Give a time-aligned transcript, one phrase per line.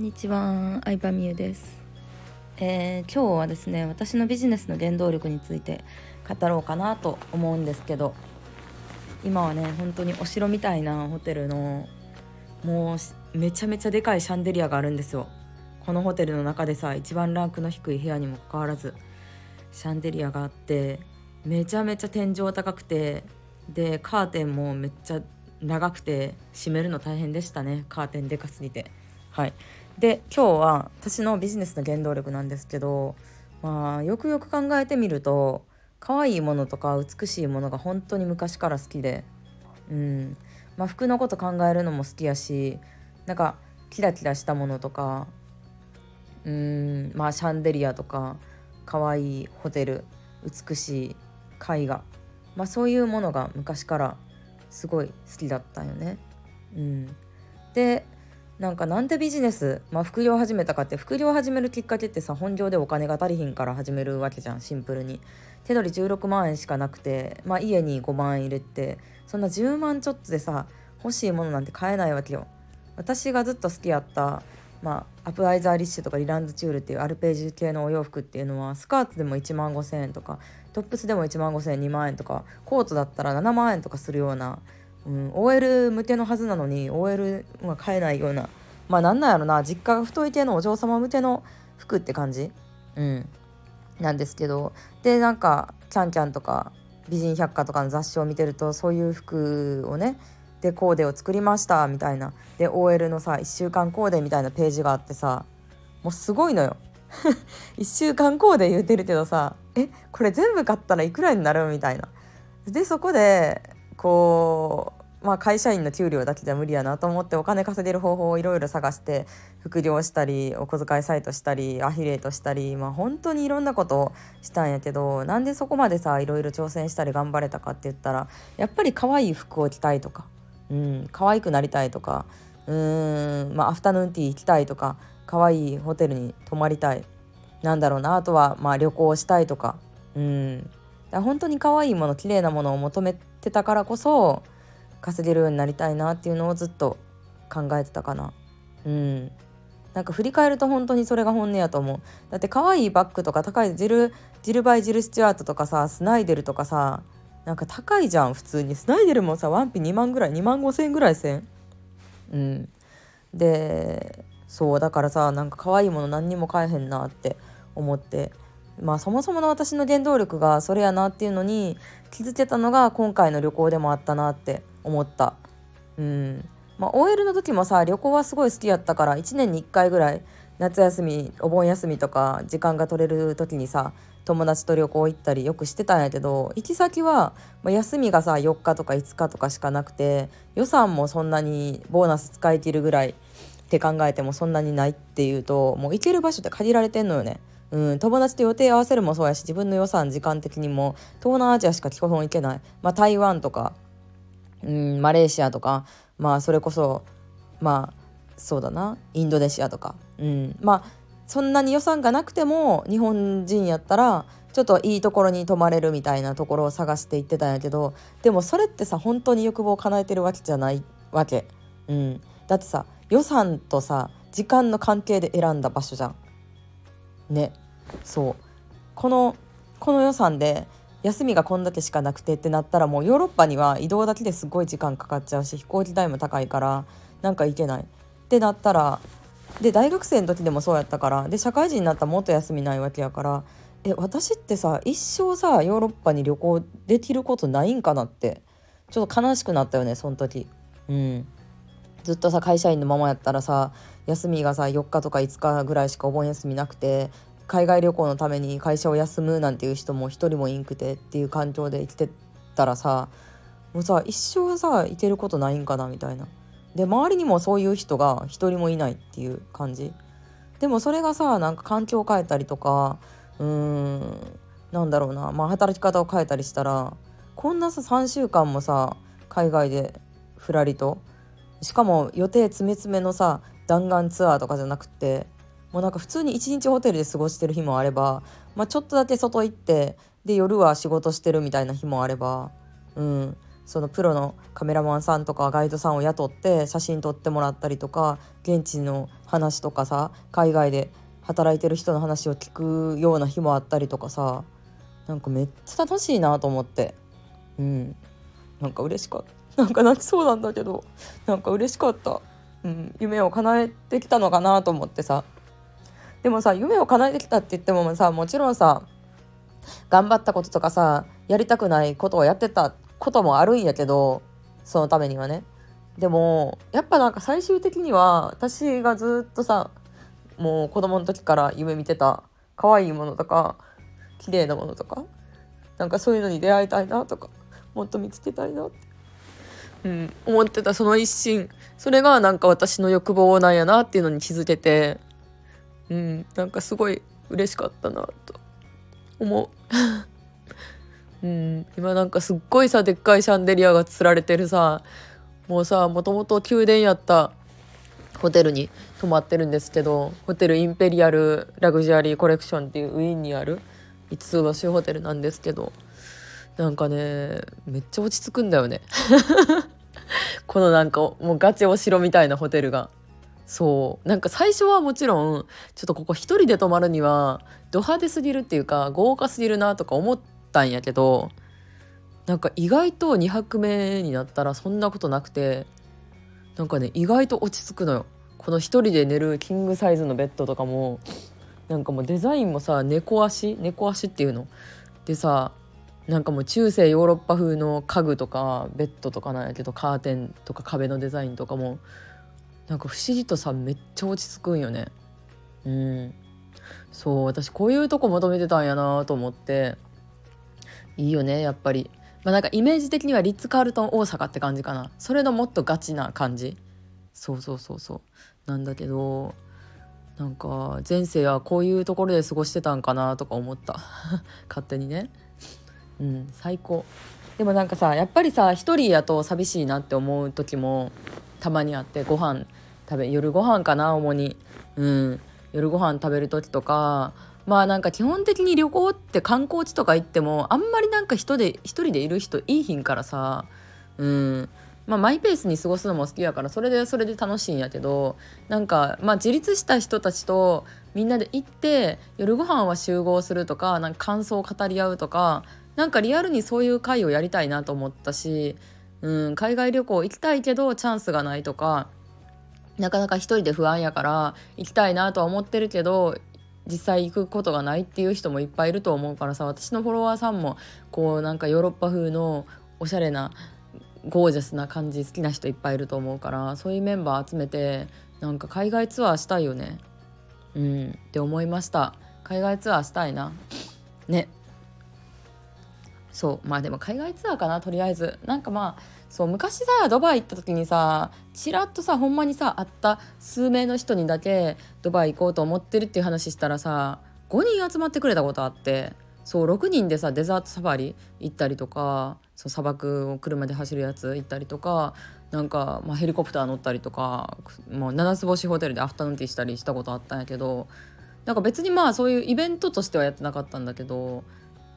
[0.00, 1.76] んにちは、相葉美優です、
[2.56, 5.84] えー今日はですね、私のビジネスの原動力について
[6.26, 8.14] 語ろうかなと思うんですけど、
[9.22, 11.86] 今はね、本当にお城みたいなホテルの
[12.64, 12.96] も
[13.34, 15.28] うめちゃめちゃでかいシャンデリアがあるんですよ。
[15.84, 18.94] このホテルの中でさ、一番ランクの低い部屋にもかかわらず
[19.70, 20.98] シャンデリアがあって、
[21.44, 23.22] めちゃめちゃ天井高くて、
[23.68, 25.20] でカーテンもめっちゃ
[25.60, 27.84] 長くて閉めるの大変でしたね。
[27.90, 28.90] カーテンでかすぎて。
[29.30, 29.52] はい。
[30.00, 33.16] で今日は私のビジネスの原動力なんですけど
[33.60, 35.66] まあよくよく考えてみると
[35.98, 39.24] 可愛いものとか美しいものが本当に昔から好きで
[39.90, 40.36] うん。
[40.78, 42.78] まあ服のこと考えるのも好きやし
[43.26, 43.56] なんか
[43.90, 45.26] キラキラしたものとか
[46.46, 47.12] うん。
[47.14, 48.38] まあシャンデリアとか
[48.86, 50.04] 可愛いホテル
[50.68, 51.16] 美しい
[51.60, 52.02] 絵画。
[52.56, 54.16] まあそういうものが昔から
[54.70, 56.16] すごい好きだったよね。
[56.74, 57.16] うん、
[57.74, 58.06] で
[58.60, 65.18] なんかなんでビジネス、まあ、副業始めたかって副業始めるきっかけってさ本業でお金が足りひんから始めるわけじゃんシンプルに。
[65.64, 70.66] 手取り16万円しかなくて、まあ、家に5万円入れてそんな10万ちょっとでさ
[71.02, 72.46] 欲しいものなんて買えないわけよ。
[72.96, 74.42] 私がずっと好きやった、
[74.82, 80.38] まあ、アプアイザーリッシュとかリランドチュールっていうアルページ系のお洋服っていうのはスカートでも1万5千円とか
[80.74, 84.58] トップスでも1万5千円2万円とかコートだったら7万円とかするような、
[85.06, 88.48] うん、OL 向けのはずなのに OL が買えないような
[88.88, 91.42] まあなんなんやろな実家が太い系のお嬢様向けの
[91.78, 92.50] 服って感じ、
[92.96, 93.28] うん、
[94.00, 96.72] なんですけどでなんか「キャンキャン」とか
[97.08, 100.18] 「美人百科」とかの雑誌を見てるとそういう服をね
[100.60, 102.32] でコーデを作りましたみたいな。
[102.58, 105.46] で OL のさ1週間コーデみたいなページがあってさ
[106.02, 106.76] もうすごいのよ。
[107.78, 111.66] 1週間コーデ言うてるけどさえこれ全部買ったらいくらになる？
[111.68, 112.08] みたいな。
[112.66, 113.62] でそこで
[114.00, 119.26] こうまあ会社員の給料だけじゃ無理やなと思ってお金稼げる方法をいろいろ探して
[119.58, 130.24] 副業したりお小遣いサイトしたりアフィリエイトしたりまあ本当にいろんなことをしたんやけどなんでそこまでさいろいろ挑戦したり頑張れたかって言ったらやっぱり可愛い服を着たいとか
[130.70, 132.24] うん可愛くなりたいとか
[132.66, 134.96] うーんまあアフタヌーンティー行きたいとか
[135.26, 137.04] 可愛いホテルに泊まりたい
[137.62, 139.76] なんだろうなあとはまあ旅行したいとか
[140.16, 140.70] うん。
[141.10, 144.42] だ本当に可愛いもの綺麗なものを求めてたからこそ
[145.00, 146.96] 稼げるようになりたいなっていうのをずっと
[147.52, 148.32] 考えてたかな。
[148.86, 149.30] うん。
[149.94, 152.00] なんか振り返ると本当にそれが本音やと思う。
[152.30, 157.02] だって可愛いバッグとか高いジルジルバイジルスチュアートとかさスナイデルとかさ
[157.44, 158.76] なんか高いじゃん普通に。
[158.76, 161.46] スナイデルもさワンピ2万ぐらい2万5千円ぐらいせん。
[162.32, 162.68] うん。
[163.34, 167.36] でそうだからさなんか可愛いもの何にも買えへんなって
[167.74, 168.32] 思って。
[168.80, 171.76] まあそもそもの私の原動力がそれやなっていうのに
[172.10, 175.34] 気づけたのが今回の旅行でもあったなって思った
[175.98, 176.48] うん
[176.78, 180.22] まあ OL の時もさ旅行はすごい好きやったから1年に1回ぐらい
[180.58, 183.92] 夏休みお盆休みとか時間が取れる時にさ
[184.24, 187.32] 友達と旅行行ったりよくしてたんやけど行き先は、
[187.62, 193.14] まあ、休みがさ4日とか5日とかしかなくて予算もそんなにボーナス使い切るぐらいっ
[193.70, 197.40] て考えてもそんなにないっていうともう行ける場所って限られてんのよね。
[197.70, 203.74] うん、友達と予定合わせるもそうやし自分の予算時間的にも東南アジアしか基本行けない、まあ、台湾とか、
[204.64, 205.86] うん、マレーシアとか
[206.18, 207.04] まあそれこそ
[207.60, 208.00] まあ
[208.36, 220.82] そうだなインドネシアとか、うん、まあそんなに予算がなくても日本人やったらちょっといいところに泊まれるみたいなところを探して行ってたんやけどでもそれってさ本当に欲望を叶えてるわけじゃない
[221.12, 221.46] わけ、
[221.86, 226.14] うん、だってさ予算とさ時間の関係で選んだ場所じゃん。
[227.30, 227.52] ね
[228.04, 228.36] そう。
[228.94, 229.36] この
[229.78, 230.66] この予算で
[231.02, 236.84] 休みがこんだけしかなくてってなったらもうヨーロッパには移動だけですごい時間かかっちゃうし飛行機代も高いから
[237.22, 237.82] なんか行けない。
[237.82, 237.84] っ
[238.28, 239.00] てなったら
[239.60, 243.42] で大学生の時でもそうやったからで社会人になったらもっと休みないわけやから
[243.82, 248.42] え私ってさ一生さヨーロッパに旅行できることないんかなって
[248.90, 250.46] ちょっと悲しくなったよねその時。
[250.88, 251.26] うん。
[252.02, 253.72] ずっとさ会社員のままやったらさ
[254.06, 257.10] 休みがさ4日とか5日ぐらいしかお盆休みなくて
[257.50, 262.08] 海外旅行のために会社を休むなんていう人も一人もいんくてっていう環境で生きて
[262.54, 263.08] たらさ
[263.74, 266.28] もうさ一生さ行けることないんかなみたいな。
[266.76, 269.92] で周りにもそういう人が一人もいないっていう感じ
[270.60, 272.98] でもそれがさなんか環境を変えたりとか
[273.40, 274.38] うーん
[274.70, 276.96] なんだろうなまあ働き方を変えたりしたら
[277.34, 278.96] こんなさ3週間もさ
[279.28, 280.00] 海外で
[280.36, 280.98] ふらりと
[281.62, 285.26] しかも予定詰め詰めのさ弾丸ツアーとかじゃなくて
[285.72, 288.22] もうなんか普通に一日ホテルで過ごしてる日もあれば、
[288.56, 292.50] まあ、ちょっとだけ外行ってで夜は仕事してるみたいな日もあれば
[292.96, 293.36] うん。
[293.70, 300.90] そのプロのカメラマンさんとかガイドさんを雇って写真撮ってもらったりとか現地の話とかさ海外で
[301.22, 304.42] 働いてる人の話を聞くような日もあったりとかさ
[305.06, 306.94] なんかめっちゃ楽しいなと思って。
[307.60, 307.96] うん。
[308.60, 309.24] なんか嬉しかっ
[309.56, 309.62] た。
[309.62, 310.82] なんか泣きそうなんだけど
[311.26, 312.22] なんか嬉しかった、
[312.64, 315.22] うん、夢を叶えてきたのかなと思ってさ。
[316.22, 318.82] でもさ夢を叶えてきたって言ってもさもちろんさ
[319.88, 324.22] 頑張ったこととかさやりたくないことをやってたこともあるんやけど
[324.64, 325.42] そのためにはね。
[325.98, 329.70] でもやっぱなんか最終的には私がずっとさ
[330.38, 332.22] もう子供の時から夢見てた
[332.56, 333.56] 可愛いものとか
[334.18, 335.04] 綺麗なものとか
[335.76, 337.28] なんかそういうのに出会いたいなとか
[337.74, 338.76] もっと見つけたいなって、
[339.84, 341.48] うん、思ってたその一心。
[341.76, 344.98] それがなんか私の欲望なんやなっていうのに気づけて
[345.90, 346.26] うん。
[346.34, 348.34] なんかすごい嬉しかったなと
[349.18, 349.50] 思
[351.22, 351.26] う。
[351.26, 351.66] うん。
[351.76, 354.82] 今なんかすっごいさでっかいシャンデリアがつられてるさ
[355.48, 357.32] もうさもともと宮殿やった
[358.20, 358.70] ホテルに
[359.00, 363.60] 泊まってるんですけどホテルインペリアルラグジュアリーコレクションっていうウィーンにある
[364.10, 365.72] 5つ星ホテルなんですけど
[366.56, 368.82] なんかねめっちゃ落ち着くんだよね。
[370.46, 372.90] このなんかもうガチお城みたいなホテルが。
[373.50, 374.08] そう。
[374.08, 377.40] なんか最初はもちろんちょっとここ一人で泊まるには
[377.72, 380.20] ド派手すぎるっていうか豪華すぎるなとか思っ
[380.52, 381.30] たんやけど
[382.26, 385.66] なんか意外と2泊目になったらそんなことなくて
[386.56, 388.06] なんかね意外と落ち着くのよ。
[388.38, 391.00] この一人で寝るキングサイズのベッドとかも
[391.66, 394.46] なんかもうデザインもさ猫足猫足っていうの。
[395.06, 395.50] でさ
[396.06, 401.80] なんかもう中世ヨーロッパ風の家具とかベッドとかなんやけどカーテンとか壁のデザインとかも
[402.70, 404.86] なんか不思議とさめっちゃ落ち着くんよね。
[405.66, 406.14] うん。
[406.92, 409.76] そう私こういうとこ求めてたんやなと思って。
[410.96, 411.90] いいよねやっぱり。
[412.22, 414.92] まあなんかイメージ的にはリッツ・カールトン大阪って感じかな。
[414.98, 416.56] それのもっとガチな感じ。
[417.12, 418.00] そうそうそうそう。
[418.46, 419.34] なんだけど
[420.16, 423.80] なんか前世はこういうところで過ごしてたんかなとか思った。
[424.48, 425.10] 勝手にね。
[426.00, 426.84] うん最高。
[427.36, 430.92] でもなんかさやっぱりさ一人やと寂しいなって思う時も
[431.40, 432.44] たまにあってご飯
[432.88, 434.36] 食べ夜ご飯かな主に。
[434.76, 435.20] うん。
[435.52, 437.12] 夜ご飯食べる時とか
[437.46, 443.46] まあなんか基本的に旅行って観光地とか行ってもあんまりなんか人で一人でいる人いいひんからさ
[443.98, 444.48] うん。
[444.86, 448.16] まあ、マイペースに過ごすのも好きやからそれでそれで楽しいんやけど
[448.48, 450.64] なんか、まあ、自立した人たちと
[450.94, 455.44] みんなで行って夜ご飯は集合するとかなんか感想を語り合うとか
[455.76, 458.56] なんかリアルにそういう会をやりたいなと思ったし、
[459.02, 461.88] うん、海外旅行行きたいけどチャンスがないとか
[462.78, 466.16] なかなか一人で不安やから行きたいなとは思ってるけど
[466.66, 470.56] 実際行くことがないっていう人もいっぱいいると思うからさ私のフォロワーさんも
[470.90, 472.46] こうなんかヨーロッパ風の
[472.78, 473.32] おしゃれな
[474.08, 477.86] ゴージャスな感じ好きな人いっぱいいると思うからそういうメンバー集めて
[478.20, 479.78] なんか海外ツアーしたいよね。
[480.54, 481.94] うんって思いました。
[482.22, 483.32] 海外ツアーしたいな。
[484.08, 484.28] ね。
[486.20, 486.46] そう。
[486.46, 488.18] まあでも海外ツアーかなとりあえず。
[488.26, 496.98] なんかまあそう昔さドバイ行った時にさちらっとさほんまにさ会った数名の人にだけドバイ行こうと思ってるっていう話したらさ
[497.30, 498.92] 5人集まってくれたことあって。
[499.24, 504.94] そう6人でさデザートサファリ行ったりとかそう砂漠を車で走るやつ行ったりとか
[505.30, 507.38] なんか、まあ、ヘリコプター乗ったりとか
[507.70, 510.66] もう7つ星ホテルでアフタヌーンティーしたりしたことあったんやけど
[511.26, 514.24] なんか別にまあそういうイベントとしてはやってなかったんだけど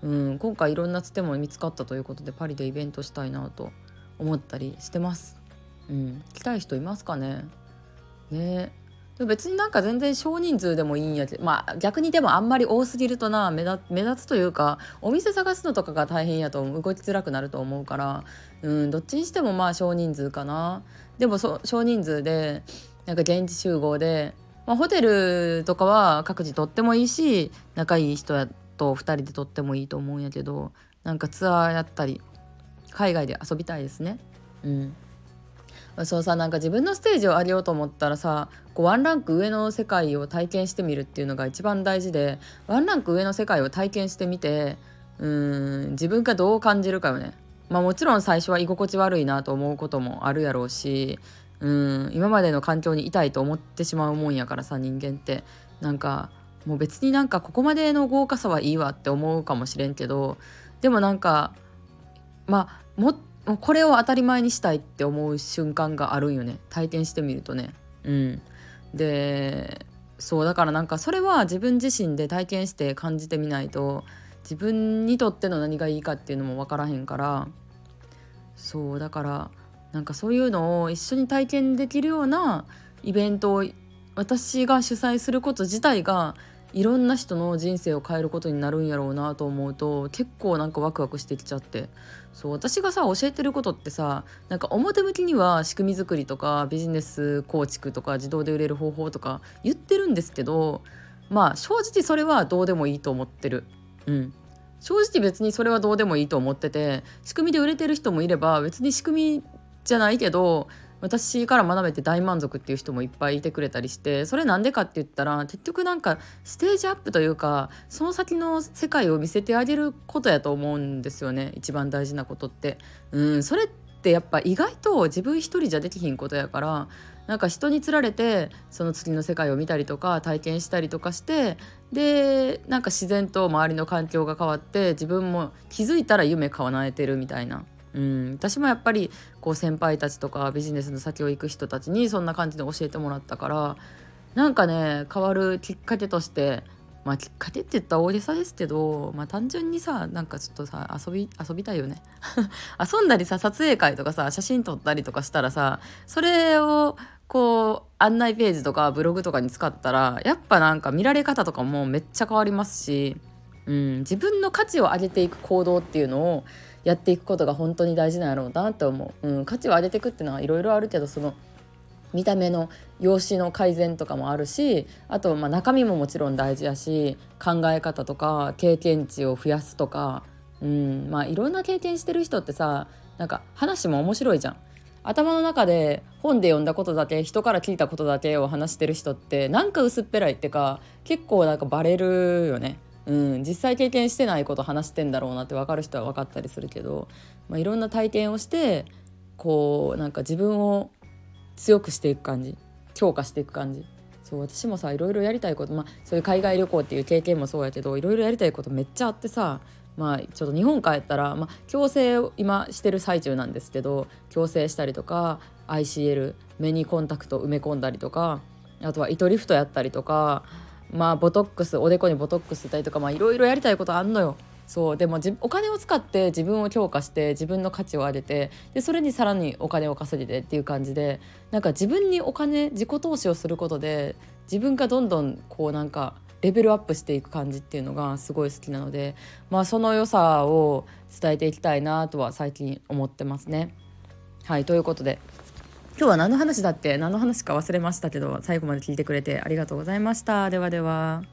[0.04, 3.72] うん、今回いろんなつても見つかったということでパリでイベントしたいなと
[4.20, 5.38] 思ったりしてます。
[5.90, 7.46] うん、来たい人いますかね？
[8.30, 8.74] ね。
[9.18, 18.24] でも別になんか全然少人数でもいいんやけどまあ逆にでもあんまり多すぎるとな目立目立つというかお店探すのとかが大変やと動きづらくなると思うから。
[18.64, 20.82] うんどっちにしてもまあ少人数かな。
[21.18, 22.64] でもそ少人数で
[23.06, 24.34] なんか現地集合で、
[24.66, 30.72] まあ、ホテルとかは各自とってもいいし仲いい人やと2人で撮ってもいいと思うんやけど
[31.04, 32.22] なんかツアーやったり
[32.92, 34.20] 海外で遊びたいですね。
[34.64, 34.96] うん。
[36.06, 44.78] そうさなんか自分のステージを上げようと思ったらさこうワンランク上の世界を体験してみるっていうのが一番大事でワンランク上の世界を体験してみて
[45.20, 47.34] うん自分がどう感じるかよね。
[47.70, 51.20] まあもちろん最初は居心地悪いなと思うこともあるやろうし
[51.60, 55.44] うん今までの環境にいたいと思ってしまうもんやからさ人間って。
[55.84, 56.30] なんか
[56.66, 60.38] もう別になんかここまでの豪華さはいいわって思うかもしれんけど
[60.82, 61.54] でもなんか
[62.48, 63.16] まあも
[63.60, 66.60] これを当たり前にしたいって思う瞬間があるんよね。
[66.70, 67.74] 体験してみるとね。
[68.04, 68.42] うん。
[68.94, 69.86] で
[70.20, 74.06] そうだからなんかそれは自分自身で体験して感じてみないと
[74.44, 77.48] 自分にとっての何がいいかっていうのも分からへんから
[78.56, 79.52] そうだから
[79.92, 82.66] なんかそういうのを一緒に体験できるような
[83.04, 83.66] イベントを
[84.16, 86.36] 私が主催すること自体が
[86.74, 91.88] いろんな人の人生を変えることになるんやろうなと思うと結構なんかワクワクしてきちゃって
[92.34, 100.82] そう私がさ教えてることってさなんか表向きには仕組み作りとかビジネス構築とか自動で売れる方法とか言ってるんですけど
[101.30, 103.66] まあ正直それはどうでもいいと思ってる。
[104.08, 104.34] うん
[104.80, 109.44] 正直別にそれはどうでもいいと思ってて仕組みで売れてる人もいれば別に仕組み
[109.86, 110.68] じゃないけど
[111.04, 122.78] 私から学べて大満足っていう人もいっぱいいてくれたりしてそれなんでかって言ったら結局なんかステージアップというかその先の世界を見せてあげることやと思うんですよね一番大事なことって。
[123.12, 126.88] うんそれってやっぱ意外と自分一人じゃできひんことやから
[127.28, 131.58] なんか人につられてその次の世界を見たりとか体験したりとかして
[131.92, 143.78] でなんか自然と周りの環境が変わって自分も気づいたら夢叶えてるみたいなうん、私もやっぱりこう先輩たちとかビジネスの先を行く人たちにそんな感じで教えてもらったから
[144.36, 146.64] なんかね変わるきっかけとして
[147.06, 152.02] まあきっかけって言ったら大げさですけど、まあ、単純にさなんかちょっとさ遊び遊びたいよね。
[152.80, 156.98] 遊んだりさ撮影会とかさ写真撮ったりとかしたらさそれを
[157.28, 163.18] こう案内ページとかブログとかに使ったらやっぱなんか見られ方とかもめっちゃ変わりますし、
[163.66, 166.44] うん、自分の価値を上げていく行動っていうのを
[166.84, 171.34] やっていくことが本当に大事なんやろうなって思う、うん、価値を上げていくっていうのはいろいろあるけどその
[172.14, 180.24] 見た目の容姿の改善とかもあるしあとま中身ももちろん大事やし考え方とか経験値を増やすとか、
[180.62, 182.88] うんまあ、いろんな経験してる人ってさ
[183.18, 184.58] なんか話も面白いじゃん。
[185.06, 192.78] 頭の中で本で読んだことだけ人から聞いたことだけを話してる人ってなんか薄っぺらいってか結構なんかバレるよね。
[193.06, 197.08] うん、実際経験してないこと話してんだろうなって分かる人は分かったりするけど、
[197.50, 198.86] まあ、いろんな体験をして
[199.36, 200.90] こうなんか自分を
[201.56, 202.58] 強くしていく感じ
[202.94, 203.86] 強化していく感じ。
[204.24, 209.60] そう私もさいろいろやりたいこと、まあ、そういう海外旅行っていう経験もそうやけどいろいろやりたいことめっちゃあってさ
[209.98, 218.42] まあちょっと日本帰ったら、まあ、矯正を今してる最中なんですけど矯正したりとか ICL 目にコンタクト埋め込んだりとか
[218.82, 220.44] あとは糸リフトやったりとか
[220.94, 224.36] まあボトックスおでこにボトックスしたりとかいろいろやりたいことあんのよ。
[224.66, 231.20] そうでもお金を使って自分を強化して自分の価値を上げてでそれにさらにお金を稼いでっていう感じで
[231.52, 239.16] なんか自分にお金自己投資をすることで自分がどんどんこうなんかレベルアップしていく感じっていうのがすごい好きなので
[239.50, 240.86] まあその良さを
[241.22, 243.76] 伝えていきたいなとは最近思ってますね。
[244.46, 245.20] はいということで
[246.04, 251.24] 今日は何の話だって何の話か忘れましたけど最後まで聞いてくれてありがとうございましたではでは。